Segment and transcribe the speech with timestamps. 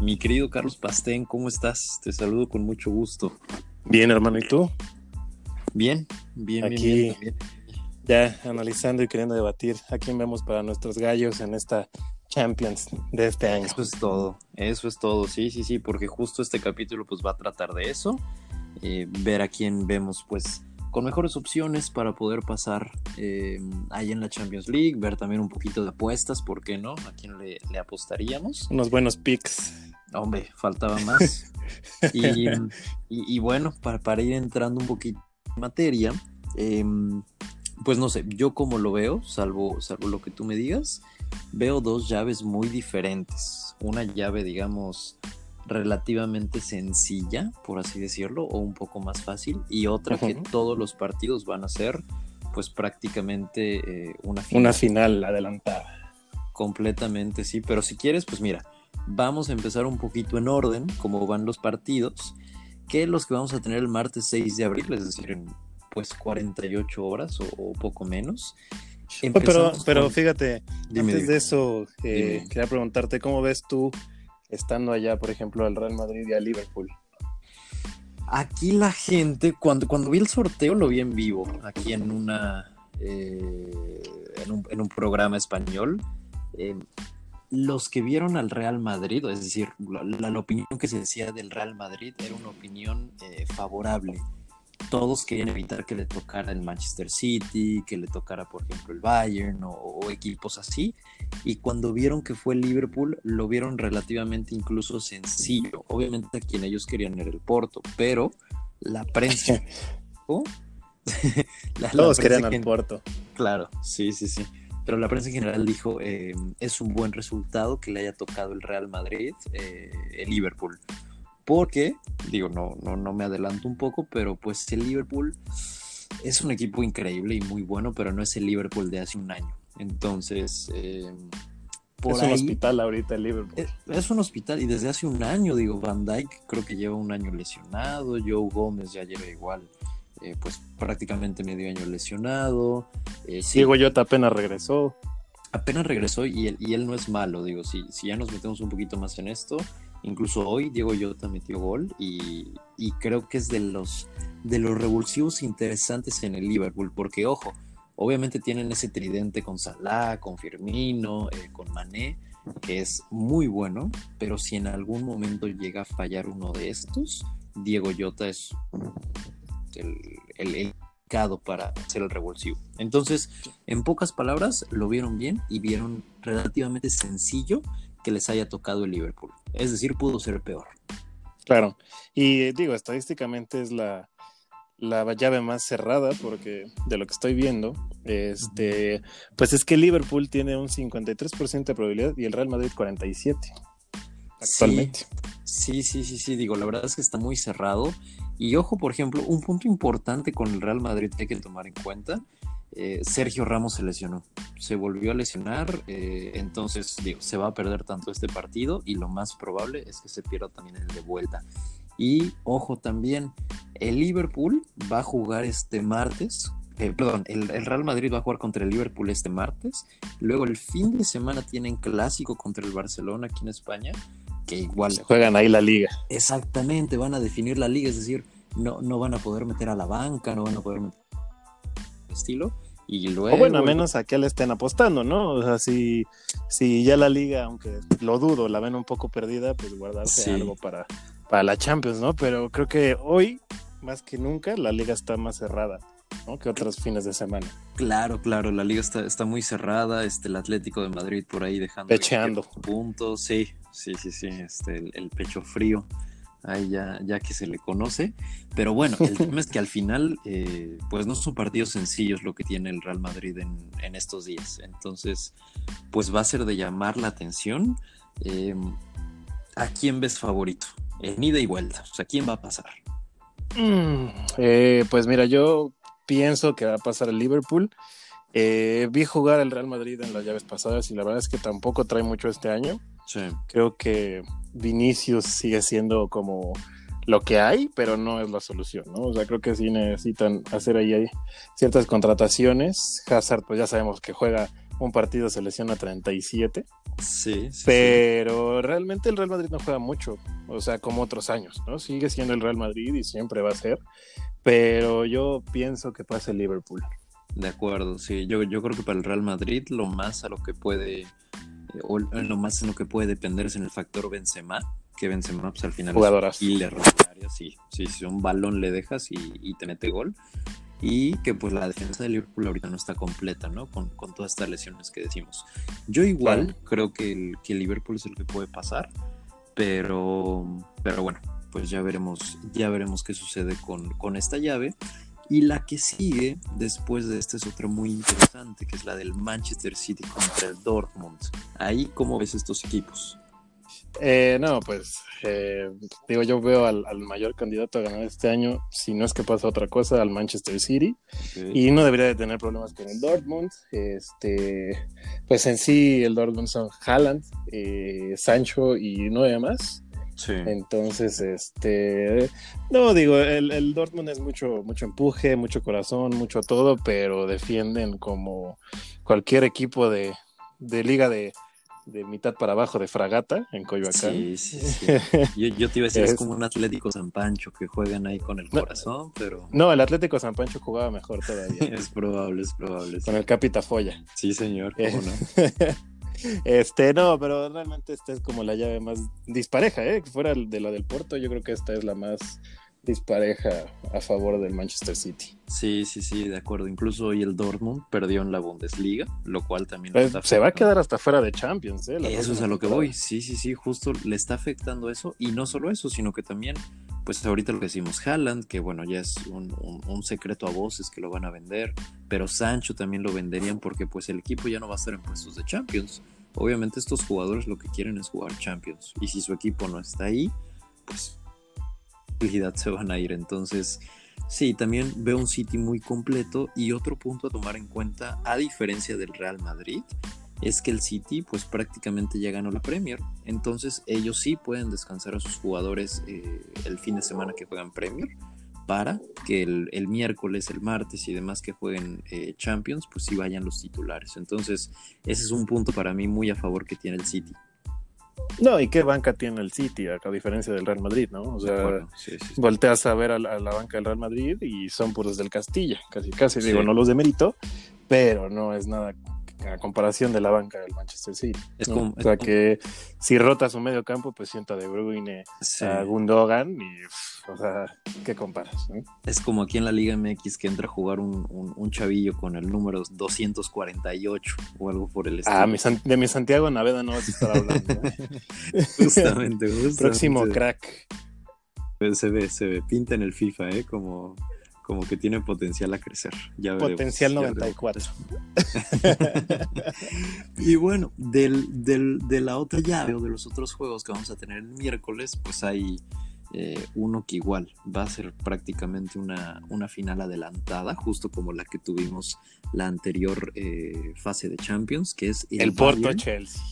[0.00, 2.00] Mi querido Carlos Pastén, ¿cómo estás?
[2.04, 3.32] Te saludo con mucho gusto.
[3.84, 4.70] Bien, hermano, ¿y tú?
[5.72, 6.06] Bien,
[6.36, 7.36] bien, Aquí, bien, bien,
[8.04, 11.88] Ya analizando y queriendo debatir a quién vemos para nuestros gallos en esta
[12.34, 13.66] Champions de este año.
[13.66, 17.30] Eso es todo, eso es todo, sí, sí, sí, porque justo este capítulo pues va
[17.30, 18.18] a tratar de eso,
[18.82, 23.60] eh, ver a quién vemos pues con mejores opciones para poder pasar eh,
[23.90, 26.94] ahí en la Champions League, ver también un poquito de apuestas, ¿por qué no?
[27.06, 28.68] ¿A quién le, le apostaríamos?
[28.68, 29.92] Unos buenos picks.
[30.12, 31.52] Hombre, faltaba más.
[32.12, 32.50] y, y,
[33.08, 35.24] y, bueno, para, para, ir entrando un poquito
[35.54, 36.12] en materia,
[36.56, 36.84] eh,
[37.84, 41.02] pues no sé, yo como lo veo, salvo, salvo lo que tú me digas,
[41.52, 43.76] veo dos llaves muy diferentes.
[43.80, 45.18] Una llave, digamos,
[45.66, 50.94] relativamente sencilla, por así decirlo, o un poco más fácil, y otra que todos los
[50.94, 52.02] partidos van a ser,
[52.52, 54.60] pues prácticamente eh, una final.
[54.60, 56.12] Una final adelantada.
[56.52, 58.64] Completamente, sí, pero si quieres, pues mira,
[59.06, 62.34] vamos a empezar un poquito en orden, como van los partidos,
[62.88, 65.46] que los que vamos a tener el martes 6 de abril, es decir, en
[65.90, 68.54] pues 48 horas o, o poco menos.
[69.20, 70.10] Pero, pero con...
[70.10, 71.32] fíjate, dime, antes dime.
[71.32, 73.90] de eso, eh, quería preguntarte, ¿cómo ves tú
[74.48, 76.88] estando allá, por ejemplo, al Real Madrid y al Liverpool?
[78.26, 82.74] Aquí la gente, cuando, cuando vi el sorteo, lo vi en vivo, aquí en una
[83.00, 84.02] eh,
[84.44, 86.00] en, un, en, un, programa español.
[86.56, 86.76] Eh,
[87.50, 91.32] los que vieron al Real Madrid, es decir, la, la, la, opinión que se decía
[91.32, 94.18] del Real Madrid era una opinión eh, favorable.
[94.90, 99.00] Todos querían evitar que le tocara el Manchester City, que le tocara, por ejemplo, el
[99.00, 100.94] Bayern o, o equipos así.
[101.44, 105.84] Y cuando vieron que fue el Liverpool, lo vieron relativamente incluso sencillo.
[105.88, 108.30] Obviamente a quien ellos querían era el Porto, pero
[108.80, 109.62] la prensa...
[110.26, 110.42] ¿Oh?
[111.80, 113.02] la, Todos la querían al Porto.
[113.34, 114.46] Claro, sí, sí, sí
[114.84, 118.52] pero la prensa en general dijo eh, es un buen resultado que le haya tocado
[118.52, 120.78] el Real Madrid, eh, el Liverpool.
[121.44, 121.96] Porque,
[122.30, 125.36] digo, no, no, no me adelanto un poco, pero pues el Liverpool
[126.22, 129.30] es un equipo increíble y muy bueno, pero no es el Liverpool de hace un
[129.30, 129.54] año.
[129.78, 131.12] Entonces, eh,
[131.96, 133.54] por es un hospital ahorita el Liverpool.
[133.56, 136.94] Es, es, un hospital y desde hace un año, digo, Van Dyke creo que lleva
[136.94, 139.68] un año lesionado, Joe Gómez ya lleva igual
[140.24, 142.88] eh, pues prácticamente medio año lesionado.
[143.26, 144.96] Eh, sí, Diego Jota apenas regresó.
[145.52, 148.60] Apenas regresó y él, y él no es malo, digo, si, si, ya nos metemos
[148.60, 149.56] un poquito más en esto,
[150.04, 152.54] incluso hoy Diego Jota metió gol y,
[153.00, 154.08] creo que es de los,
[154.44, 157.52] de los revulsivos interesantes en el Liverpool, porque ojo,
[157.96, 162.18] obviamente tienen ese tridente con Salah, con Firmino, eh, con Mané,
[162.60, 167.24] que es muy bueno, pero si en algún momento llega a fallar uno de estos,
[167.54, 168.54] Diego Jota es
[169.74, 169.96] el,
[170.36, 170.74] el, el
[171.44, 172.58] para hacer el revulsivo.
[172.78, 173.30] Entonces,
[173.66, 177.62] en pocas palabras, lo vieron bien y vieron relativamente sencillo
[178.04, 179.32] que les haya tocado el Liverpool.
[179.52, 180.68] Es decir, pudo ser peor.
[181.44, 181.76] Claro.
[182.14, 184.08] Y digo, estadísticamente es la,
[184.78, 189.02] la llave más cerrada porque de lo que estoy viendo, este,
[189.36, 193.38] pues es que Liverpool tiene un 53% de probabilidad y el Real Madrid 47
[194.40, 195.00] actualmente.
[195.44, 197.92] Sí, sí, sí, sí, digo, la verdad es que está muy cerrado
[198.38, 201.66] y ojo, por ejemplo, un punto importante con el Real Madrid que hay que tomar
[201.66, 202.20] en cuenta,
[202.76, 204.24] eh, Sergio Ramos se lesionó,
[204.58, 208.96] se volvió a lesionar, eh, entonces digo, se va a perder tanto este partido y
[208.96, 211.42] lo más probable es que se pierda también el de vuelta.
[211.96, 213.32] Y ojo también,
[213.74, 218.22] el Liverpool va a jugar este martes, eh, perdón, el, el, Real Madrid va a
[218.22, 219.86] jugar contra el Liverpool este martes,
[220.18, 223.92] luego el fin de semana tienen clásico contra el Barcelona aquí en España
[224.46, 225.88] que igual Se juegan ahí la liga.
[226.08, 228.24] Exactamente, van a definir la liga, es decir,
[228.56, 230.98] no, no van a poder meter a la banca, no van a poder meter
[232.14, 232.52] estilo.
[232.86, 233.36] Y luego...
[233.36, 235.30] O bueno, a menos a que le estén apostando, ¿no?
[235.30, 236.04] O sea, si,
[236.48, 240.30] si ya la liga, aunque lo dudo, la ven un poco perdida, pues guardarse sí.
[240.30, 240.86] algo para,
[241.28, 242.14] para la Champions, ¿no?
[242.14, 243.40] Pero creo que hoy,
[243.80, 245.78] más que nunca, la liga está más cerrada.
[246.26, 246.38] ¿no?
[246.38, 247.46] que otros fines de semana.
[247.76, 251.58] Claro, claro, la liga está, está muy cerrada, este, el Atlético de Madrid por ahí
[251.58, 252.42] dejando Pecheando.
[252.42, 255.84] puntos, sí, sí, sí, sí, este, el, el, pecho frío,
[256.44, 258.12] ahí ya, ya que se le conoce,
[258.54, 262.34] pero bueno, el tema es que al final, eh, pues no son partidos sencillos lo
[262.34, 265.34] que tiene el Real Madrid en, en, estos días, entonces,
[265.90, 267.76] pues va a ser de llamar la atención,
[268.24, 268.54] eh,
[269.56, 270.66] ¿a quién ves favorito?
[271.00, 272.70] En ida y vuelta, o sea, ¿quién va a pasar?
[273.56, 274.06] Mm,
[274.38, 275.72] eh, pues mira, yo
[276.06, 277.70] pienso que va a pasar el Liverpool.
[278.32, 281.84] Vi jugar el Real Madrid en las llaves pasadas y la verdad es que tampoco
[281.84, 282.80] trae mucho este año.
[283.06, 283.20] Sí.
[283.48, 284.22] Creo que
[284.52, 286.52] Vinicius sigue siendo como
[287.06, 289.02] lo que hay, pero no es la solución, ¿no?
[289.02, 291.06] O sea, creo que sí necesitan hacer ahí,
[291.56, 293.02] ciertas contrataciones.
[293.06, 294.48] Hazard, pues ya sabemos que juega
[294.78, 296.64] un partido, se lesiona 37.
[296.98, 300.16] Sí, sí, pero realmente el Real Madrid no juega mucho,
[300.48, 301.78] o sea, como otros años, ¿no?
[301.78, 303.78] Sigue siendo el Real Madrid y siempre va a ser,
[304.42, 306.82] pero yo pienso que pasa el Liverpool.
[307.34, 310.36] De acuerdo, sí, yo, yo creo que para el Real Madrid lo más a lo
[310.36, 311.06] que puede,
[311.82, 314.60] o lo más en lo que puede depender es en el factor Benzema,
[314.96, 316.36] que Benzema pues, al final Jugadoras.
[316.36, 316.74] es killer
[317.28, 320.14] sí, sí, si un balón le dejas y, y, te mete gol.
[320.80, 323.66] Y que pues la defensa de Liverpool ahorita no está completa, ¿no?
[323.66, 325.44] Con, con todas estas lesiones que decimos.
[325.86, 326.64] Yo igual claro.
[326.64, 328.90] creo que el, que Liverpool es el que puede pasar,
[329.54, 330.44] pero,
[330.82, 334.74] pero bueno, pues ya veremos, ya veremos qué sucede con, con esta llave.
[335.28, 339.14] Y la que sigue después de esta es otra muy interesante, que es la del
[339.14, 341.18] Manchester City contra el Dortmund.
[341.58, 343.18] Ahí, ¿cómo ves estos equipos?
[344.00, 345.70] Eh, no, pues eh,
[346.08, 349.22] digo, yo veo al, al, mayor candidato a ganar este año, si no es que
[349.22, 350.96] pasa otra cosa, al Manchester City.
[351.30, 351.52] Okay.
[351.54, 353.50] Y no debería de tener problemas con el Dortmund.
[353.70, 354.88] Este,
[355.28, 359.83] pues en sí, el Dortmund son Haaland, eh, Sancho y nueve más.
[360.16, 360.32] Sí.
[360.32, 362.30] Entonces, este,
[362.70, 367.98] no digo, el, el, Dortmund es mucho, mucho empuje, mucho corazón, mucho todo, pero defienden
[367.98, 368.58] como
[369.02, 370.14] cualquier equipo de,
[370.58, 371.32] de liga de,
[371.86, 374.12] de mitad para abajo de fragata en Coyoacán.
[374.12, 374.86] Sí, sí, sí.
[375.36, 378.06] Yo, yo, te iba a decir, es, es, como un Atlético San Pancho que juegan
[378.06, 379.48] ahí con el no, corazón, pero.
[379.52, 381.58] No, el Atlético San Pancho jugaba mejor todavía.
[381.74, 383.00] es probable, es probable.
[383.00, 383.18] Con sí.
[383.18, 384.02] el Capita Folla.
[384.14, 385.12] Sí, señor, cómo no.
[386.44, 390.02] Este, no, pero realmente esta es como la llave más dispareja, ¿eh?
[390.02, 392.40] Fuera de la del Porto, yo creo que esta es la más
[392.84, 395.38] dispareja a favor del Manchester City.
[395.46, 396.68] Sí, sí, sí, de acuerdo.
[396.68, 400.52] Incluso hoy el Dortmund perdió en la Bundesliga, lo cual también pues, se va a
[400.52, 401.88] quedar hasta fuera de Champions.
[401.88, 401.98] ¿eh?
[402.00, 402.92] La eso es a lo que voy.
[402.92, 405.14] Sí, sí, sí, justo le está afectando eso.
[405.18, 406.56] Y no solo eso, sino que también,
[407.04, 409.54] pues ahorita lo que decimos, Haaland, que bueno, ya es un,
[409.86, 411.74] un, secreto a voces que lo van a vender,
[412.08, 415.02] pero Sancho también lo venderían porque pues el equipo ya no va a estar en
[415.02, 416.02] puestos de Champions.
[416.34, 418.94] Obviamente estos jugadores lo que quieren es jugar Champions.
[419.00, 420.32] Y si su equipo no está ahí,
[420.84, 421.18] pues
[422.54, 423.12] se van a ir.
[423.12, 423.80] Entonces,
[424.28, 428.36] sí, también veo un City muy completo y otro punto a tomar en cuenta, a
[428.36, 429.82] diferencia del Real Madrid,
[430.40, 433.00] es que el City pues prácticamente ya ganó la Premier.
[433.24, 437.72] Entonces ellos sí pueden descansar a sus jugadores eh, el fin de semana que juegan
[437.72, 438.08] Premier
[438.66, 443.14] para que el, el, miércoles, el martes y demás que jueguen eh, Champions, pues sí
[443.14, 444.16] vayan los titulares.
[444.16, 444.70] Entonces,
[445.04, 447.32] ese es un punto para mí muy a favor que tiene el City.
[448.40, 451.22] No, ¿y qué banca tiene el City a, diferencia del Real Madrid, no?
[451.22, 452.40] O sea, sí, sí, sí.
[452.40, 455.30] volteas a ver a la, a la, banca del Real Madrid y son puros del
[455.30, 457.36] Castilla, casi, casi, digo, no los de mérito,
[457.86, 458.94] pero no es nada
[459.46, 461.40] a comparación de la banca del Manchester City.
[461.58, 461.94] Es como.
[461.96, 462.58] O sea que
[463.00, 465.64] si rota su medio campo, pues sienta de Bruyne sí.
[465.64, 466.84] a Gundogan y,
[467.30, 467.66] o sea,
[468.04, 468.68] ¿qué comparas?
[468.70, 468.82] ¿no?
[469.04, 472.16] Es como aquí en la Liga MX que entra a jugar un, un, un, chavillo
[472.16, 475.38] con el número 248 o algo por el estilo.
[475.38, 477.72] Ah, mi de mi Santiago Naveda no vas a estar hablando.
[477.72, 477.96] ¿eh?
[478.78, 480.86] justamente, justamente, Próximo crack.
[481.78, 483.64] Pues se ve, se ve, pinta en el FIFA, ¿eh?
[483.64, 484.14] Como
[484.64, 486.14] como que tiene potencial a crecer.
[486.38, 487.82] Ya potencial veremos, 94.
[488.82, 489.48] Ya
[490.38, 494.10] y bueno, del, del, de la otra llave o de los otros juegos que vamos
[494.10, 495.76] a tener el miércoles, pues hay
[496.32, 501.44] eh, uno que igual va a ser prácticamente una, una, final adelantada, justo como la
[501.44, 502.18] que tuvimos
[502.54, 506.42] la anterior eh, fase de Champions, que es el, el Porto Chelsea.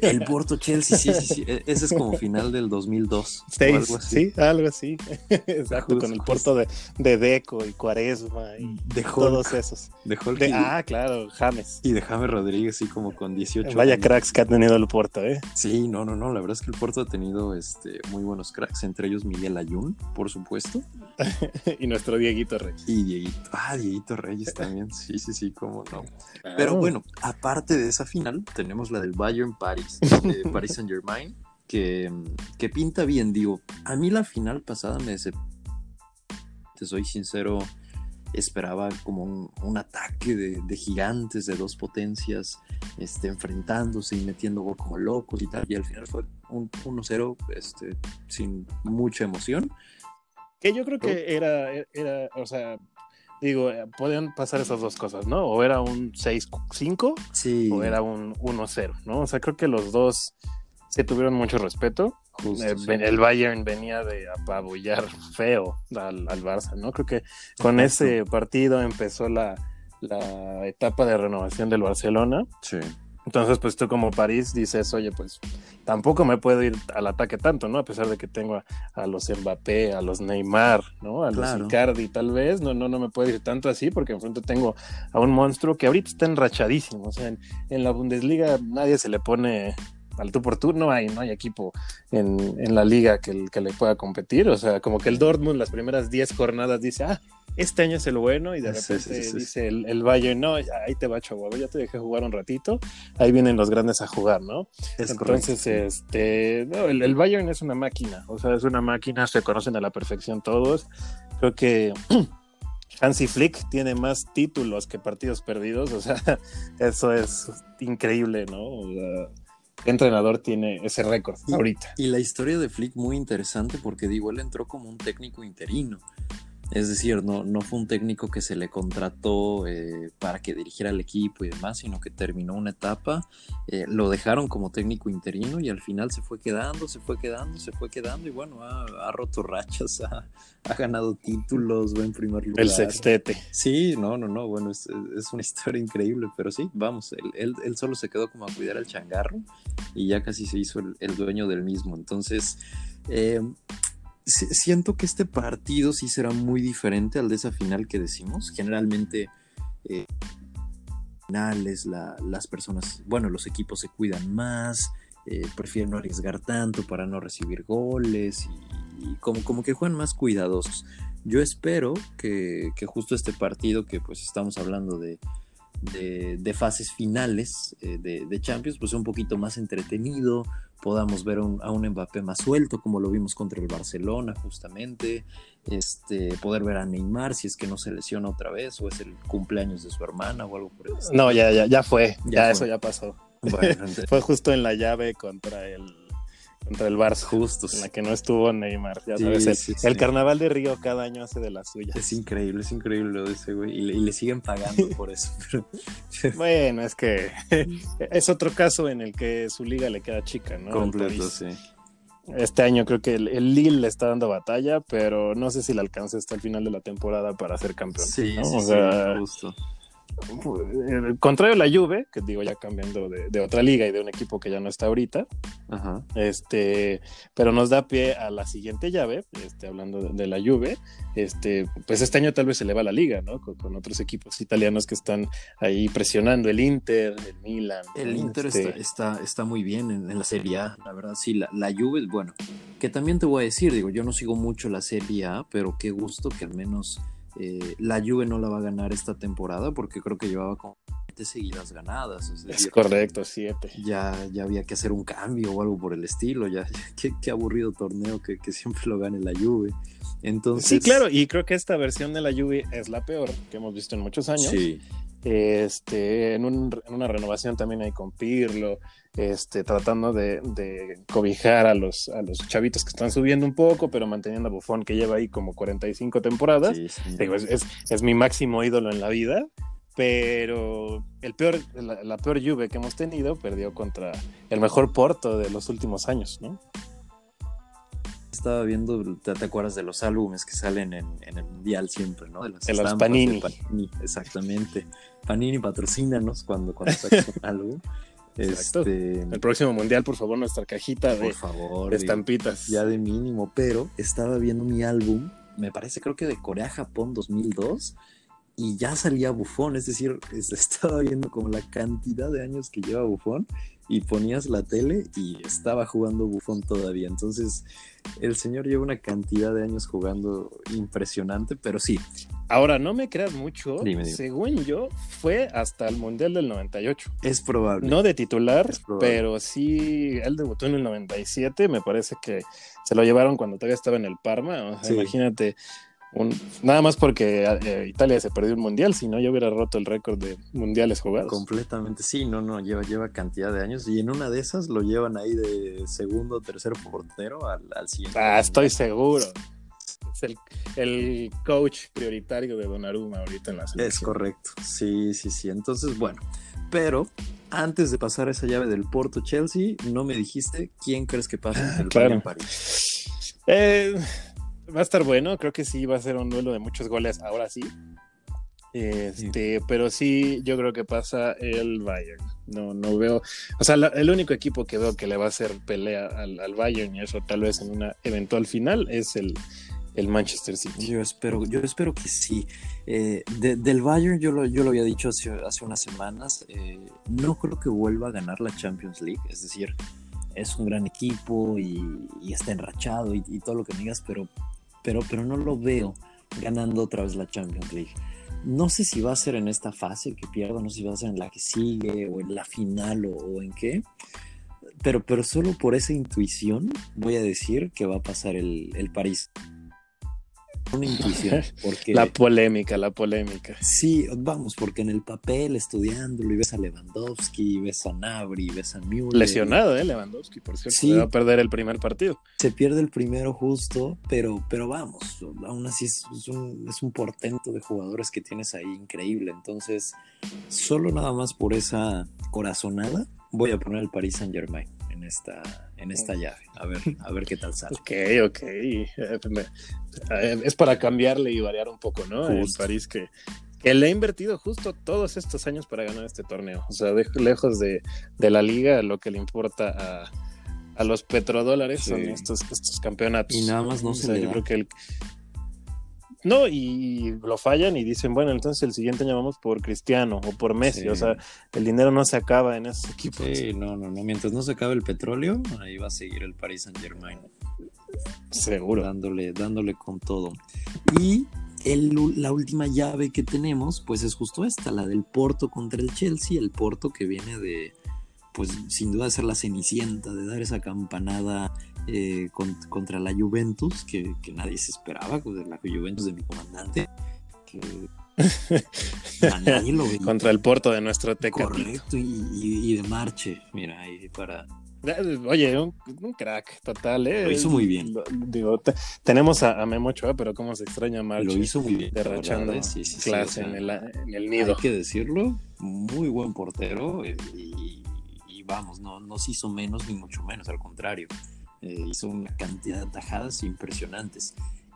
[0.00, 1.44] El Porto Chelsea, sí, sí, sí.
[1.46, 3.44] E-, ese es como final del 2002.
[3.48, 4.30] Seis, algo así.
[4.30, 4.96] Sí, algo así.
[5.28, 9.90] Exacto, just, con el Porto de, de, Deco y Cuaresma y de todos esos.
[10.04, 10.38] De Hulk.
[10.38, 11.80] De, ah, claro, James.
[11.82, 14.06] Y de James Rodríguez, sí, como con 18 Vaya años.
[14.06, 15.40] cracks que ha tenido el Porto, ¿eh?
[15.54, 16.32] Sí, no, no, no.
[16.32, 19.56] La verdad es que el Porto ha tenido este, muy buenos cracks, entre ellos Miguel
[19.56, 20.82] Ayun, por supuesto.
[21.78, 22.84] y nuestro Dieguito Reyes.
[22.88, 23.50] Y Dieguito.
[23.52, 24.92] Ah, Dieguito Reyes también.
[24.92, 26.04] Sí, sí, sí, cómo no.
[26.40, 26.56] Claro.
[26.56, 31.36] Pero bueno, aparte de esa final, tenemos la del Bayern París, de Paris Saint Germain,
[31.68, 32.10] que,
[32.58, 37.60] que, pinta bien, digo, a mí la final pasada me te soy sincero,
[38.32, 42.58] esperaba como un, un ataque de, de, gigantes de dos potencias
[42.98, 47.36] este, enfrentándose y metiendo gol como locos y tal, y al final fue un 1-0
[47.54, 49.70] este, sin mucha emoción.
[50.60, 52.78] Que yo creo que era, era, o sea,
[53.42, 55.44] digo, eh, podían pasar esas dos cosas, ¿no?
[55.44, 57.68] O era un 6-5 sí.
[57.72, 59.20] o era un 1-0, ¿no?
[59.20, 60.34] O sea, creo que los dos
[60.88, 62.14] se tuvieron mucho respeto.
[62.32, 62.90] Justo, eh, sí.
[62.90, 65.04] El Bayern venía de apabullar
[65.36, 66.92] feo al, al Barça, ¿no?
[66.92, 67.22] Creo que
[67.60, 68.04] con Exacto.
[68.12, 69.56] ese partido empezó la,
[70.00, 72.44] la, etapa de renovación del Barcelona.
[72.60, 72.78] Sí.
[73.24, 75.38] Entonces, pues tú como París dices, oye, pues
[75.84, 77.78] tampoco me puedo ir al ataque tanto, ¿no?
[77.78, 78.62] A pesar de que tengo
[78.94, 81.22] a, los Mbappé, a los Neymar, ¿no?
[81.22, 84.40] A los Icardi, tal vez, no, no, no me puedo ir tanto así porque enfrente
[84.40, 84.74] tengo
[85.12, 87.04] a un monstruo que ahorita está enrachadísimo.
[87.04, 89.74] O sea, en, la Bundesliga nadie se le pone
[90.18, 91.72] al tú por tú, no hay, no hay equipo
[92.10, 94.48] en, en la liga que, que le pueda competir.
[94.48, 97.20] O sea, como que el Dortmund las primeras 10 jornadas dice, ah,
[97.56, 101.06] este año es el bueno y de repente dice el, el, Bayern, no, ahí te
[101.06, 102.78] va chavo, ya te dejé jugar un ratito,
[103.18, 104.68] ahí vienen los grandes a jugar, ¿no?
[104.98, 109.42] Entonces, este, no, el, el, Bayern es una máquina, o sea, es una máquina, se
[109.42, 110.86] conocen a la perfección todos,
[111.40, 111.92] creo que
[113.00, 116.16] Hansi Flick tiene más títulos que partidos perdidos, o sea,
[116.78, 117.50] eso es
[117.80, 118.64] increíble, ¿no?
[118.64, 119.41] O sea,
[119.84, 121.94] ¿Qué entrenador tiene ese récord ahorita?
[121.96, 125.98] Y la historia de Flick muy interesante porque digo, él entró como un técnico interino.
[126.72, 130.90] Es decir, no, no fue un técnico que se le contrató eh, para que dirigiera
[130.90, 133.28] el equipo y demás, sino que terminó una etapa,
[133.66, 137.58] eh, lo dejaron como técnico interino y al final se fue quedando, se fue quedando,
[137.58, 142.64] se fue quedando y bueno, ha, roto rachas, ha, ganado títulos, va en primer lugar.
[142.64, 143.36] El sextete.
[143.50, 144.88] Sí, no, no, no, bueno, es,
[145.32, 148.86] una historia increíble, pero sí, vamos, él, él, solo se quedó como a cuidar al
[148.86, 149.42] changarro
[149.94, 151.96] y ya casi se hizo el, el dueño del mismo.
[151.96, 152.56] Entonces,
[153.08, 153.42] eh,
[154.24, 158.50] siento que este partido sí será muy diferente al de esa final que decimos.
[158.54, 159.28] Generalmente,
[159.84, 160.06] eh,
[161.26, 164.90] finales, las personas, bueno, los equipos se cuidan más,
[165.26, 168.48] eh, prefieren no arriesgar tanto para no recibir goles
[169.00, 170.84] y, como, como, que juegan más cuidadosos.
[171.24, 175.20] Yo espero que, justo este partido que pues estamos hablando de,
[175.80, 180.44] de, fases finales eh, de, de, Champions, pues sea un poquito más entretenido,
[180.82, 185.24] podamos ver a un Mbappé más suelto, como lo vimos contra el Barcelona, justamente.
[185.64, 189.00] Este, poder ver a Neymar si es que no se lesiona otra vez, o es
[189.00, 191.12] el cumpleaños de su hermana o algo por eso.
[191.12, 193.14] No, ya, ya, ya fue, ya, eso ya pasó.
[194.08, 196.01] fue justo en la llave contra el
[196.64, 197.24] contra el Barça.
[197.24, 197.66] Justo.
[197.72, 199.02] En la que no estuvo Neymar.
[199.06, 201.96] Ya sabes, el, carnaval de Río cada año hace de las suyas.
[201.96, 203.76] Es increíble, es increíble lo de ese güey.
[203.76, 205.32] Y le, siguen pagando por eso.
[206.36, 207.30] bueno, es que
[208.10, 210.70] es otro caso en el que su liga le queda chica, ¿no?
[210.70, 211.46] Completo, sí.
[212.36, 215.80] Este año creo que el, Lille le está dando batalla, pero no sé si le
[215.80, 218.06] alcance hasta el final de la temporada para ser campeón.
[218.06, 219.52] Sí, o sea, justo
[221.18, 224.38] contrario a la Juve, que digo ya cambiando de, otra liga y de un equipo
[224.38, 225.26] que ya no está ahorita,
[226.14, 227.00] este,
[227.34, 230.78] pero nos da pie a la siguiente llave, este, hablando de, la Juve,
[231.16, 233.40] este, pues este año tal vez se le va la liga, ¿no?
[233.40, 235.28] Con, otros equipos italianos que están
[235.58, 237.84] ahí presionando, el Inter, el Milan.
[237.96, 241.48] El Inter este está, está, muy bien en, la Serie A, la verdad, sí, la,
[241.52, 242.34] la Juve, bueno,
[242.78, 245.76] que también te voy a decir, digo, yo no sigo mucho la Serie A, pero
[245.78, 247.00] qué gusto que al menos
[247.38, 250.76] eh, la Juve no la va a ganar esta temporada porque creo que llevaba como
[251.06, 252.30] siete seguidas ganadas.
[252.46, 253.70] Es, correcto, siete.
[253.84, 256.48] Ya, ya había que hacer un cambio o algo por el estilo.
[256.48, 256.66] Ya,
[257.20, 259.70] qué, aburrido torneo que, siempre lo gane la Juve.
[260.22, 260.68] Entonces...
[260.68, 263.74] Sí, claro, y creo que esta versión de la Juve es la peor que hemos
[263.74, 264.50] visto en muchos años.
[264.50, 264.80] Sí.
[265.24, 268.78] Este, en, en una renovación también hay con Pirlo,
[269.16, 274.06] este, tratando de, cobijar a los, a los chavitos que están subiendo un poco, pero
[274.06, 276.78] manteniendo a Buffon que lleva ahí como 45 temporadas.
[276.78, 279.46] es, mi máximo ídolo en la vida,
[279.94, 284.12] pero el peor, la, peor lluvia que hemos tenido perdió contra
[284.48, 286.58] el mejor Porto de los últimos años, ¿no?
[288.32, 292.40] Estaba viendo, ¿te, acuerdas de los álbumes que salen en, el Mundial siempre, ¿no?
[292.42, 293.42] De las Panini.
[294.00, 294.86] Exactamente.
[295.26, 297.80] Panini patrocínanos cuando, cuando saques un álbum.
[298.36, 302.66] Este, el próximo mundial, por favor, nuestra cajita de, favor, estampitas.
[302.66, 307.94] Ya de mínimo, pero estaba viendo mi álbum, me parece creo que de Corea-Japón 2002,
[308.56, 313.02] y ya salía Bufón, es decir, estaba viendo como la cantidad de años que lleva
[313.02, 313.46] Bufón
[313.88, 317.08] y ponías la tele y estaba jugando Bufón todavía.
[317.08, 317.64] Entonces,
[318.20, 321.98] el señor lleva una cantidad de años jugando impresionante, pero sí.
[322.48, 324.88] Ahora, no me creas mucho, según yo,
[325.20, 327.10] fue hasta el Mundial del 98.
[327.22, 327.88] Es probable.
[327.88, 332.40] No de titular, pero sí, él debutó en el 97, me parece que
[332.84, 334.80] se lo llevaron cuando todavía estaba en el Parma.
[334.88, 335.56] Imagínate
[336.62, 339.86] nada más porque eh, Italia se perdió un mundial, si no, yo hubiera roto el
[339.86, 341.30] récord de mundiales jugados.
[341.30, 344.82] Completamente, sí, no, no, lleva, lleva cantidad de años y en una de esas lo
[344.82, 348.18] llevan ahí de segundo o tercer portero al, siguiente.
[348.18, 349.24] Ah, estoy seguro.
[350.12, 350.36] Es el,
[350.76, 353.88] el, coach prioritario de Donnarumma ahorita en la selección.
[353.88, 355.48] Es correcto, sí, sí, sí.
[355.48, 356.20] Entonces, bueno,
[356.70, 357.06] pero
[357.50, 361.74] antes de pasar esa llave del Porto Chelsea, no me dijiste quién crees que pasa
[361.74, 362.20] en el claro.
[362.22, 363.06] París.
[363.46, 363.94] Eh,
[364.74, 367.20] va a estar bueno, creo que sí va a ser un duelo de muchos goles,
[367.20, 367.62] ahora sí.
[368.72, 372.24] Este, pero sí, yo creo que pasa el Bayern.
[372.46, 373.22] No, no veo.
[373.60, 376.54] O sea, el único equipo que veo que le va a hacer pelea al, al,
[376.54, 379.34] Bayern, y eso tal vez en una eventual final, es el,
[379.94, 380.86] el Manchester City.
[380.86, 382.46] Yo espero, yo espero que sí.
[382.86, 387.38] Eh, del Bayern, yo lo, yo lo había dicho hace, hace unas semanas, eh, no
[387.38, 389.20] creo que vuelva a ganar la Champions League.
[389.28, 389.74] Es decir,
[390.34, 394.26] es un gran equipo y, está enrachado y, y, todo lo que digas, pero,
[394.82, 395.94] pero, pero no lo veo
[396.40, 397.94] ganando otra vez la Champions League.
[398.44, 400.92] No sé si va a ser en esta fase que pierda, no sé si va
[400.92, 403.82] a ser en la que sigue o en la final o, en qué.
[404.82, 408.90] Pero, pero solo por esa intuición voy a decir que va a pasar el, el
[408.90, 409.30] París
[410.72, 411.42] una intuición.
[411.62, 413.56] Porque, la polémica, la polémica.
[413.60, 418.74] Sí, vamos, porque en el papel, estudiándolo, y ves a Lewandowski, ves a Nabri, ves
[418.74, 419.14] a Müller.
[419.14, 419.84] Lesionado, ¿eh?
[419.84, 420.78] Lewandowski, por cierto.
[420.78, 422.20] Sí, va a perder el primer partido.
[422.38, 427.52] Se pierde el primero justo, pero, pero vamos, aún así es, un, es un portento
[427.52, 429.32] de jugadores que tienes ahí increíble.
[429.32, 429.92] Entonces,
[430.48, 435.42] solo nada más por esa corazonada, voy a poner el Paris Saint Germain en esta,
[435.76, 436.44] en esta llave.
[436.54, 437.76] A ver, a ver qué tal sale.
[437.76, 437.90] Ok,
[438.24, 438.42] ok.
[438.42, 438.86] Eh,
[440.44, 442.28] es para cambiarle y variar un poco, ¿no?
[442.28, 443.08] El París que,
[443.58, 446.64] que le ha invertido justo todos estos años para ganar este torneo.
[446.68, 447.82] O sea, lejos de,
[448.18, 450.10] de, la liga, lo que le importa a,
[450.76, 453.36] a los petrodólares son estos, estos campeonatos.
[453.36, 454.68] Y nada más no se Yo creo que el,
[456.24, 460.32] no, y lo fallan y dicen, bueno, entonces el siguiente año vamos por Cristiano o
[460.32, 460.88] por Messi.
[460.88, 461.16] O sea,
[461.52, 463.26] el dinero no se acaba en esos equipos.
[463.32, 464.04] Sí, no, no, no.
[464.04, 467.18] Mientras no se acabe el petróleo, ahí va a seguir el Paris Saint Germain.
[468.30, 468.82] Seguro.
[468.82, 470.32] Dándole, dándole con todo.
[471.00, 471.26] Y
[472.16, 476.38] la última llave que tenemos, pues es justo esta, la del Porto contra el Chelsea.
[476.38, 477.72] El Porto que viene de,
[478.32, 481.52] pues sin duda ser la cenicienta, de dar esa campanada
[481.86, 482.30] eh,
[482.68, 486.88] contra la Juventus, que, nadie se esperaba, pues, la Juventus de mi comandante,
[487.46, 487.60] que
[489.44, 489.84] nadie lo.
[490.04, 491.44] Contra el Porto de nuestro Teca.
[491.44, 494.46] Correcto, y, de Marche, mira, ahí para...
[495.28, 495.72] Oye, un,
[496.18, 497.24] crack total, ¿eh?
[497.24, 497.94] Lo hizo muy bien.
[498.26, 498.60] Digo,
[499.04, 501.26] tenemos a, Memo Ochoa, pero cómo se extraña Marche.
[501.26, 501.94] Lo hizo muy bien.
[501.94, 502.52] Derrachando
[503.04, 504.56] clase en, el, en, el, nido.
[504.56, 507.82] Hay que decirlo, muy buen portero eh, y,
[508.42, 511.08] vamos, no nos hizo menos ni mucho menos, al contrario.
[511.62, 514.34] Eh, hizo una cantidad de atajadas impresionantes.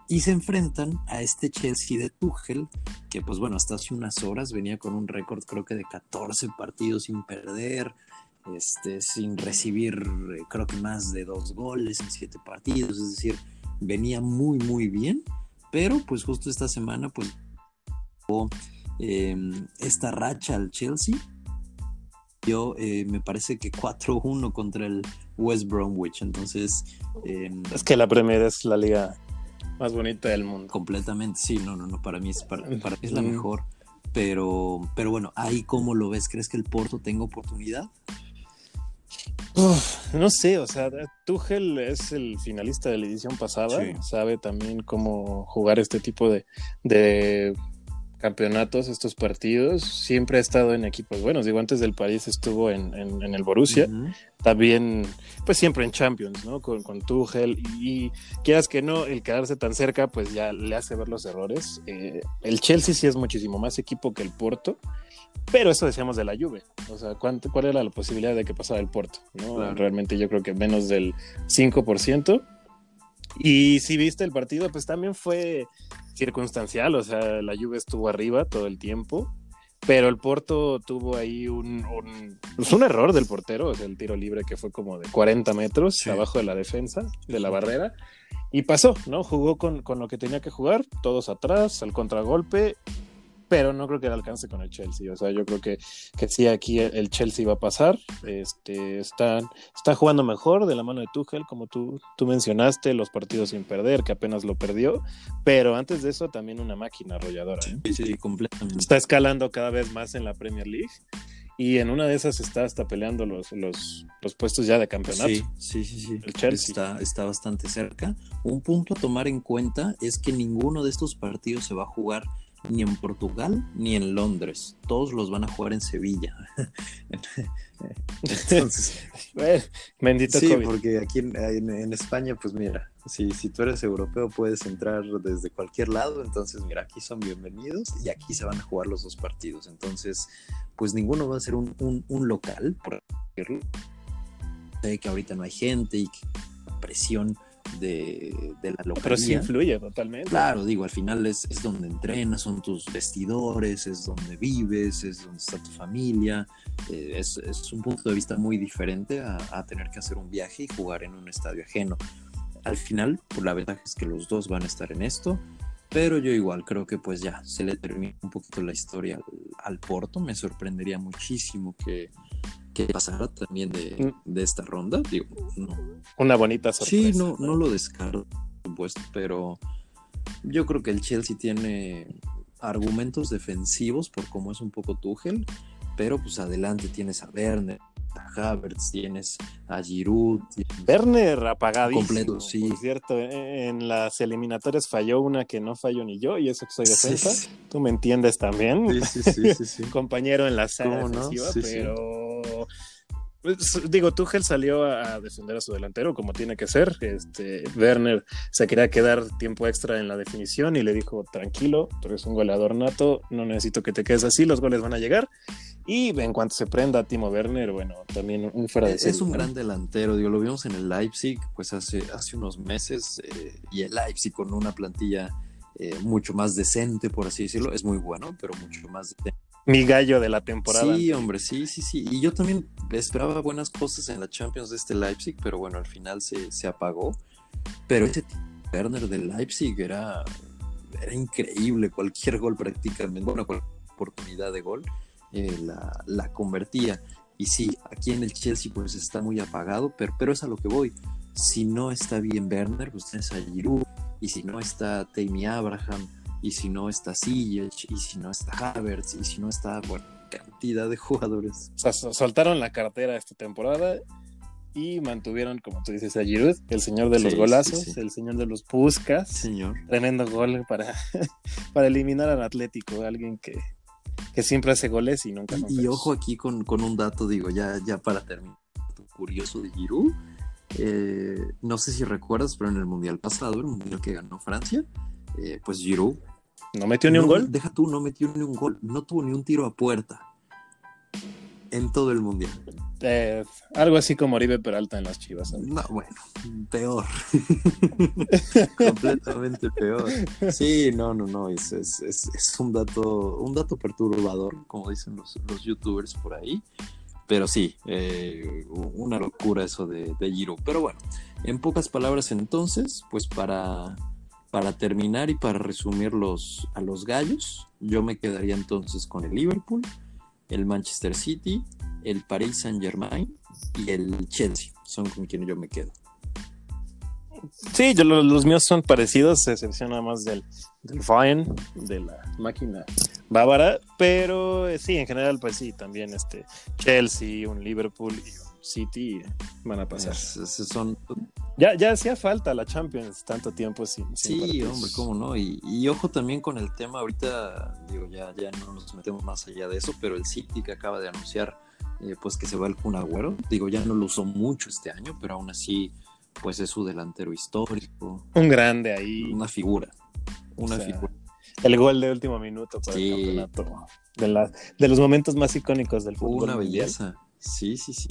[0.09, 2.68] Y se enfrentan a este Chelsea de Tuchel,
[3.11, 6.48] que pues bueno, hasta hace unas horas venía con un récord creo que de 14
[6.57, 7.92] partidos sin perder,
[8.55, 13.37] este, sin recibir eh, creo que más de dos goles en siete partidos, es decir,
[13.81, 15.24] venía muy muy bien,
[15.72, 17.37] pero pues justo esta semana pues
[19.00, 19.37] eh,
[19.81, 21.16] esta racha al Chelsea
[22.46, 25.02] yo eh, me parece que 4-1 contra el
[25.37, 26.22] West Bromwich.
[26.22, 26.85] Entonces.
[27.24, 29.16] Em, es que la Premier es la liga
[29.78, 30.68] más bonita del mundo.
[30.72, 32.00] Completamente, sí, no, no, no.
[32.00, 32.66] Para mí es, para,
[33.02, 33.64] es la mejor.
[34.12, 37.90] Pero, pero bueno, ahí cómo lo ves, ¿crees que el Porto tenga oportunidad?
[40.12, 40.90] no sé, o sea,
[41.24, 46.46] Tuchel es el finalista de la edición pasada, sabe también cómo jugar este tipo de,
[46.82, 47.54] de
[48.18, 51.44] campeonatos, estos partidos, siempre ha estado en equipos buenos.
[51.44, 53.88] Digo, antes del París estuvo en, el Borussia,
[54.42, 55.07] también,
[55.44, 56.61] pues siempre en Champions, ¿no?
[56.61, 58.11] Con, con Tuchel y,
[58.44, 61.83] quieras que no, el quedarse tan cerca, pues ya le hace ver los errores.
[61.87, 64.79] Eh, el Chelsea sí es muchísimo más equipo que el Porto,
[65.50, 66.62] pero eso decíamos de la Juve.
[66.90, 69.20] O sea, ¿cuál era la posibilidad de que pasara el Porto?
[69.35, 69.74] ¿no?
[69.74, 71.14] Realmente yo creo que menos del
[71.46, 72.42] 5%.
[73.38, 75.66] Y si viste el partido, pues también fue
[76.14, 79.35] circunstancial, o sea, la lluvia estuvo arriba todo el tiempo,
[79.87, 83.99] pero el Porto tuvo ahí un, un, pues un error del portero, o sea, el
[83.99, 87.92] tiro libre que fue como de 40 metros abajo de la defensa, de la barrera,
[88.51, 89.22] y pasó, ¿no?
[89.22, 92.77] Jugó con, con lo que tenía que jugar, todos atrás, al contragolpe,
[93.48, 95.12] pero no creo que le alcance con el Chelsea.
[95.12, 95.78] O sea, yo creo que,
[96.16, 97.98] que sí, aquí el Chelsea va a pasar.
[98.26, 103.11] Este, están, está jugando mejor de la mano de Tuchel, como tú, tú mencionaste, los
[103.11, 105.02] partidos sin perder, que apenas lo perdió.
[105.44, 107.62] Pero antes de eso, también una máquina arrolladora.
[107.68, 107.78] ¿eh?
[107.85, 108.78] Sí, sí, completamente.
[108.78, 110.90] Está escalando cada vez más en la Premier League.
[111.59, 115.28] Y en una de esas está hasta peleando los, los, los puestos ya de campeonato.
[115.28, 116.20] Sí, sí, sí, sí.
[116.22, 116.68] El Chelsea.
[116.68, 118.14] Está, está bastante cerca.
[118.44, 121.87] Un punto a tomar en cuenta es que ninguno de estos partidos se va a
[121.87, 122.24] jugar
[122.69, 124.77] ni en Portugal ni en Londres.
[124.87, 126.37] Todos los van a jugar en Sevilla.
[128.23, 129.09] Entonces,
[130.01, 135.05] bendito sí, porque aquí en, España, pues mira, si, si tú eres europeo puedes entrar
[135.23, 139.03] desde cualquier lado, entonces mira, aquí son bienvenidos y aquí se van a jugar los
[139.03, 139.66] dos partidos.
[139.66, 140.27] Entonces,
[140.77, 141.75] pues ninguno va a ser un,
[142.09, 143.03] un, local, por
[143.37, 143.61] decirlo.
[144.83, 146.21] Sé que ahorita no hay gente y que
[146.81, 147.37] presión
[147.79, 149.02] de, de la localidad.
[149.02, 150.31] Pero sí influye totalmente.
[150.31, 155.24] Claro, digo, al final es, es, donde entrenas, son tus vestidores, es donde vives, es
[155.24, 156.46] donde está tu familia.
[156.90, 160.31] Eh, es, es, un punto de vista muy diferente a, a, tener que hacer un
[160.31, 161.96] viaje y jugar en un estadio ajeno.
[162.64, 165.38] Al final, pues, la ventaja es que los dos van a estar en esto,
[165.88, 169.22] pero yo igual creo que pues ya se le termina un poquito la historia al,
[169.64, 170.20] al Porto.
[170.20, 172.11] Me sorprendería muchísimo que,
[172.77, 174.33] que pasara también de, Mm.
[174.35, 175.01] de, esta ronda.
[175.11, 175.75] Digo, no.
[176.19, 177.12] Una bonita sorpresa.
[177.12, 179.59] Sí, no, no lo descarto, por supuesto, pero
[180.43, 182.21] yo creo que el Chelsea tiene
[182.61, 185.47] argumentos defensivos por cómo es un poco Tuchel,
[185.97, 187.79] pero pues adelante tienes a Werner,
[188.15, 190.41] a Havertz, tienes a Giroud.
[190.55, 190.87] Tienes...
[190.87, 192.07] Werner apagadísimo.
[192.07, 192.69] Completo, sí.
[192.69, 196.73] Por cierto, en las eliminatorias falló una que no falló ni yo, y eso que
[196.73, 197.31] soy defensa.
[197.31, 197.51] Sí, sí.
[197.71, 199.03] Tú me entiendes también.
[199.05, 199.65] Sí, sí, sí.
[199.65, 201.62] sí Compañero en la sala defensiva, no?
[201.62, 202.26] pero
[203.47, 206.97] pues, digo, Tuchel salió a defender a su delantero como tiene que ser.
[207.01, 212.09] Este, Werner se quería quedar tiempo extra en la definición y le dijo, tranquilo, tú
[212.09, 215.29] eres un goleador nato, no necesito que te quedes así, los goles van a llegar.
[215.87, 219.31] Y en cuanto se prenda Timo Werner, bueno, también un fuera de Es, es un
[219.31, 223.83] gran delantero, digo, lo vimos en el Leipzig, pues hace, hace unos meses, eh, y
[223.83, 225.31] el Leipzig con una plantilla
[225.77, 229.85] eh, mucho más decente, por así decirlo, es muy bueno, pero mucho más decente mi
[229.85, 230.96] gallo de la temporada.
[230.96, 232.07] Sí, hombre, sí, sí, sí.
[232.11, 235.87] Y yo también esperaba buenas cosas en la Champions de este Leipzig, pero bueno, al
[235.87, 237.16] final se, se apagó.
[237.88, 238.24] Pero ese
[238.72, 240.24] Werner del Leipzig era,
[241.02, 241.90] era increíble.
[241.90, 244.85] Cualquier gol prácticamente, bueno, cualquier oportunidad de gol
[245.33, 247.02] eh, la, la, convertía.
[247.37, 250.57] Y sí, aquí en el Chelsea pues está muy apagado, pero, pero es a lo
[250.57, 250.92] que voy.
[251.35, 253.83] Si no está bien Werner, pues tienes a Giroud.
[254.20, 256.09] Y si no está Tammy Abraham,
[256.42, 260.05] y si no está Ziyech, y si no está Havertz, y si no está, bueno,
[260.31, 261.72] cantidad de jugadores.
[261.75, 263.96] O sea, soltaron la cartera esta temporada
[264.75, 268.01] y mantuvieron, como tú dices, a Giroud, el señor de los sí, golazos, sí, sí.
[268.01, 269.29] el señor de los puscas.
[269.29, 269.75] Señor.
[269.88, 270.94] Tremendo gol para,
[271.72, 273.59] para eliminar al Atlético, alguien que,
[274.35, 275.57] que siempre hace goles y nunca.
[275.68, 278.59] Y, y ojo aquí con, con, un dato, digo, ya, ya para terminar,
[279.16, 280.12] curioso de Giroud.
[280.79, 284.85] Eh, no sé si recuerdas, pero en el mundial pasado, el mundial que ganó Francia,
[285.38, 286.16] eh, pues Giroud
[286.75, 287.53] no metió ni no, un gol.
[287.53, 290.20] Deja tú, no metió ni un gol, no tuvo ni un tiro a puerta
[291.70, 292.51] en todo el mundial.
[293.01, 293.44] Eh,
[293.75, 295.53] algo así como Oribe Peralta en las Chivas.
[295.53, 296.16] No, bueno,
[296.70, 297.05] peor.
[298.77, 300.11] Completamente peor.
[300.51, 305.16] Sí, no, no, no, es, es, es, es, un dato, un dato perturbador, como dicen
[305.16, 306.62] los, los youtubers por ahí.
[307.27, 310.57] Pero sí, eh, una locura eso de, de Giro.
[310.64, 310.99] Pero bueno,
[311.44, 313.96] en pocas palabras entonces, pues para,
[314.57, 319.35] para terminar y para resumir los, a los gallos, yo me quedaría entonces con el
[319.35, 319.83] Liverpool,
[320.49, 321.62] el Manchester City,
[322.05, 323.37] el Paris Saint Germain
[323.79, 324.73] y el Chelsea.
[324.83, 325.92] Son con quienes yo me quedo.
[327.75, 330.42] Sí, yo, los, míos son parecidos, se excepción nada más del,
[330.83, 332.83] del de la máquina
[333.29, 336.47] bávara, pero eh, sí, en general, pues sí, también este
[336.79, 339.22] Chelsea, un Liverpool y City
[339.64, 340.12] van a pasar.
[340.12, 340.98] Es, es, son...
[341.57, 344.16] ya, ya hacía falta la Champions tanto tiempo sin.
[344.16, 344.74] sin sí, partidos.
[344.74, 345.37] hombre, cómo no.
[345.37, 349.46] Y, y, ojo también con el tema, ahorita, digo, ya, ya no nos metemos más
[349.46, 351.59] allá de eso, pero el City que acaba de anunciar,
[352.00, 354.90] eh, pues que se va el Kun Agüero, digo, ya no lo usó mucho este
[354.90, 355.92] año, pero aún así,
[356.42, 358.26] pues es su delantero histórico.
[358.35, 359.33] Un grande ahí.
[359.33, 359.88] Una figura.
[360.57, 361.12] Una o sea, figura.
[361.62, 363.12] El gol de último minuto para Sí.
[363.12, 363.87] el campeonato.
[364.16, 366.44] De, la, de los momentos más icónicos del fútbol.
[366.44, 366.85] Una mundial.
[366.85, 367.14] belleza.
[367.38, 368.09] Sí, sí, sí.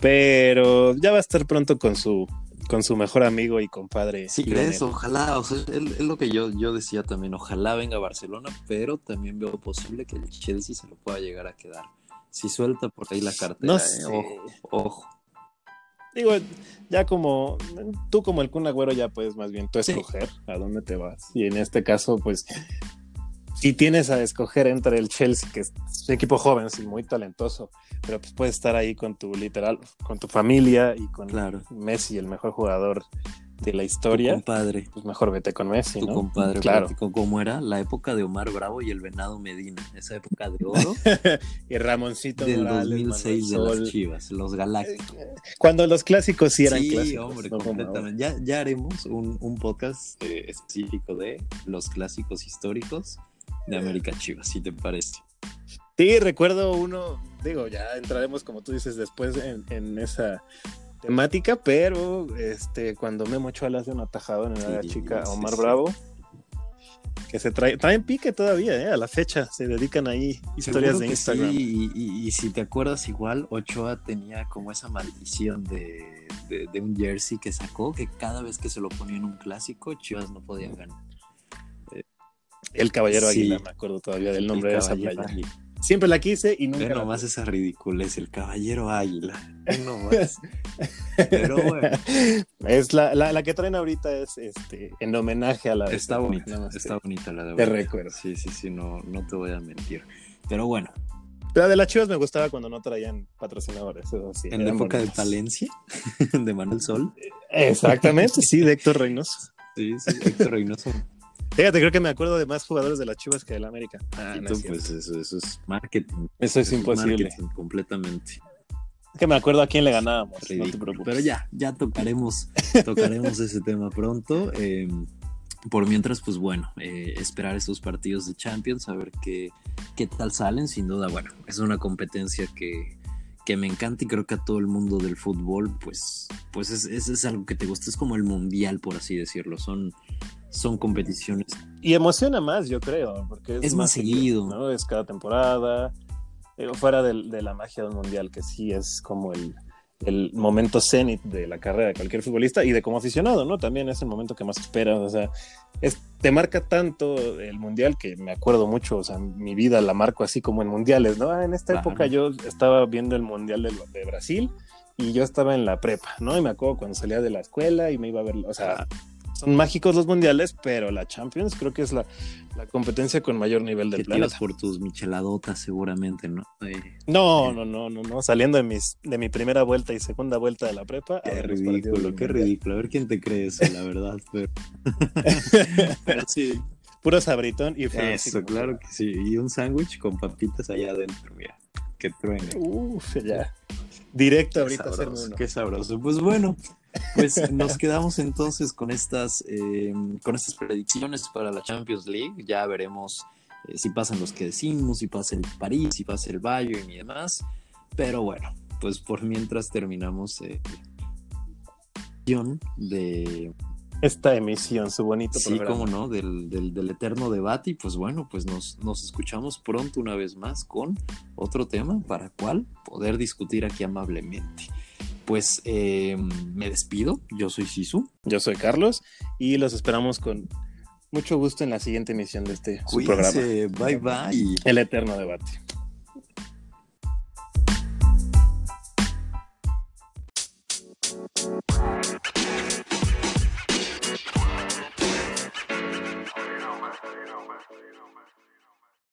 [0.00, 2.26] Pero ya va a estar pronto con su
[2.68, 4.28] con su mejor amigo y compadre.
[4.28, 7.96] Sí, crees, ojalá, o sea, es, es lo que yo, yo decía también, ojalá venga
[7.96, 11.82] a Barcelona, pero también veo posible que el Chelsea se lo pueda llegar a quedar.
[12.30, 14.04] Si suelta por ahí la cartera, No eh, sé.
[14.06, 14.36] ojo,
[14.70, 15.04] ojo.
[16.14, 16.30] Digo,
[16.90, 17.58] ya como
[18.10, 19.90] tú como el Kun Agüero ya puedes más bien tú Sí.
[19.92, 21.30] escoger a dónde te vas.
[21.34, 22.44] Y en este caso, pues,
[23.54, 25.72] si tienes a escoger entre el Chelsea, que es
[26.08, 27.70] un equipo joven, sí, muy talentoso,
[28.06, 31.62] pero pues puedes estar ahí con tu literal, con tu familia y con Claro.
[31.70, 33.04] Messi, el mejor jugador
[33.60, 36.14] de la Tu historia, compadre, pues mejor vete con Messi, tu ¿no?
[36.14, 36.88] compadre, Claro.
[37.12, 37.60] ¿cómo era?
[37.60, 40.94] La época de Omar Bravo y el Venado Medina, esa época de oro
[41.68, 43.90] y Ramoncito del Morales, 2006 de Manuel las Sol.
[43.92, 45.14] Chivas, los Galácticos.
[45.58, 47.30] Cuando los clásicos sí eran Sí, clásicos.
[47.30, 48.18] hombre, no completamente.
[48.22, 51.36] Ya, ya haremos un, un podcast eh, específico de
[51.66, 53.18] los clásicos históricos
[53.66, 55.22] de América Chivas, si te parece.
[55.96, 60.42] Sí, recuerdo uno, digo, ya entraremos como tú dices después en, en esa
[61.02, 65.32] temática, pero este cuando Memo Ochoa le hace un atajado en área Sí, chica sí,
[65.34, 65.60] Omar sí.
[65.60, 65.94] Bravo,
[67.30, 68.88] que se trae, traen pique todavía, ¿eh?
[68.88, 71.52] a la fecha, se dedican ahí historias de Instagram.
[71.52, 77.38] Sí, y, si te acuerdas igual, Ochoa tenía como esa maldición de, de, un jersey
[77.38, 80.70] que sacó, que cada vez que se lo ponía en un clásico, Chivas no podía
[80.70, 80.98] ganar.
[82.72, 85.26] El Caballero Águila, me acuerdo todavía del nombre de esa playa.
[85.80, 86.86] Siempre la quise y nunca.
[86.86, 89.34] Pero nomás esa ridiculez, el Caballero Águila.
[89.84, 90.36] No más.
[91.30, 91.88] Pero bueno.
[92.66, 96.98] Es la, la, que traen ahorita es este en homenaje a la Está bonita, está
[96.98, 98.10] bonita la de Te recuerdo.
[98.10, 100.04] Sí, sí, sí, no, no te voy a mentir.
[100.48, 100.90] Pero bueno.
[101.54, 104.04] La de las chivas me gustaba cuando no traían patrocinadores.
[104.44, 105.68] en la época de Palencia,
[106.32, 107.12] de Manuel Sol.
[107.50, 109.32] Exactamente, sí, de Héctor Reynoso.
[109.74, 110.92] Sí, sí, Héctor Reynoso.
[111.54, 113.98] Fíjate, creo que me acuerdo de más jugadores de las Chivas que del América.
[114.16, 116.28] Ah, no pues eso, es marketing.
[116.38, 117.28] Eso es imposible.
[117.54, 118.40] completamente.
[119.18, 120.38] Que me acuerdo a quién le ganábamos.
[121.04, 122.48] Pero ya, ya tocaremos,
[122.84, 124.52] tocaremos ese tema pronto.
[124.54, 125.06] Em,
[125.68, 129.50] por mientras, pues bueno, eh, esperar esos partidos de Champions, a ver qué,
[129.96, 130.68] qué tal salen.
[130.68, 132.96] Sin duda, bueno, es una competencia que,
[133.44, 136.84] que me encanta y creo que a todo el mundo del fútbol, pues, pues es,
[136.84, 137.90] es, es algo que te gusta.
[137.90, 139.58] Es como el mundial, por así decirlo.
[139.58, 139.92] Son
[140.50, 141.46] son competiciones.
[141.80, 144.46] Y emociona más, yo creo, porque es, más seguido.
[144.46, 144.70] ¿no?
[144.70, 145.92] Es cada temporada,
[146.56, 149.54] eh, fuera de, la magia del mundial, que sí es como el,
[150.04, 153.58] el momento cenit de la carrera de cualquier futbolista y de como aficionado, ¿no?
[153.58, 155.30] También es el momento que más esperas, o sea,
[155.80, 159.94] es, te marca tanto el mundial que me acuerdo mucho, o sea, mi vida la
[159.94, 161.30] marco así como en mundiales, ¿no?
[161.30, 164.50] Ah, en esta época yo estaba viendo el mundial de, de, Brasil
[164.96, 166.36] y yo estaba en la prepa, ¿no?
[166.36, 168.86] Y me acuerdo cuando salía de la escuela y me iba a ver, o sea,
[169.40, 172.04] son mágicos los mundiales, pero la Champions creo que es la,
[172.70, 174.38] competencia con mayor nivel del que planeta.
[174.38, 176.44] por tus micheladotas seguramente, ¿no?
[177.06, 180.66] no, no, no, no, no, saliendo de mis de mi primera vuelta y segunda vuelta
[180.66, 181.22] de la prepa.
[181.22, 182.74] Qué ridículo, qué ridículo.
[182.74, 184.50] A ver quién te cree eso, la verdad, pero,
[186.04, 186.60] pero sí.
[187.02, 189.10] Puro sabritón y Eso, claro que sí.
[189.10, 191.56] Y un sándwich con papitas allá adentro, mira.
[191.98, 192.50] Que truene.
[192.56, 193.54] Uf, ya.
[194.12, 195.98] Directo ahorita sabroso, Qué sabroso.
[195.98, 196.56] Pues bueno,
[197.14, 202.44] pues nos quedamos entonces con estas, eh, con estas predicciones para la Champions League.
[202.44, 203.24] Ya veremos
[203.68, 206.98] eh, si pasan los que decimos, si pasa el París, si pasa el Bayern y
[206.98, 207.44] demás.
[207.96, 210.60] Pero bueno, pues por mientras terminamos eh,
[212.76, 213.52] de
[214.02, 217.70] esta emisión, su bonito sí, cómo no, del, del, eterno debate.
[217.70, 220.98] Y pues bueno, pues nos, nos escuchamos pronto una vez más con
[221.34, 224.68] otro tema para cual poder discutir aquí amablemente
[225.30, 226.16] pues eh,
[226.52, 227.20] me despido.
[227.38, 228.10] Yo soy Sisu.
[228.24, 229.04] Yo soy Carlos
[229.38, 230.48] y los esperamos con
[231.12, 233.30] mucho gusto en la siguiente emisión de este programa.
[233.78, 234.56] Bye bye.
[234.64, 235.62] El eterno debate.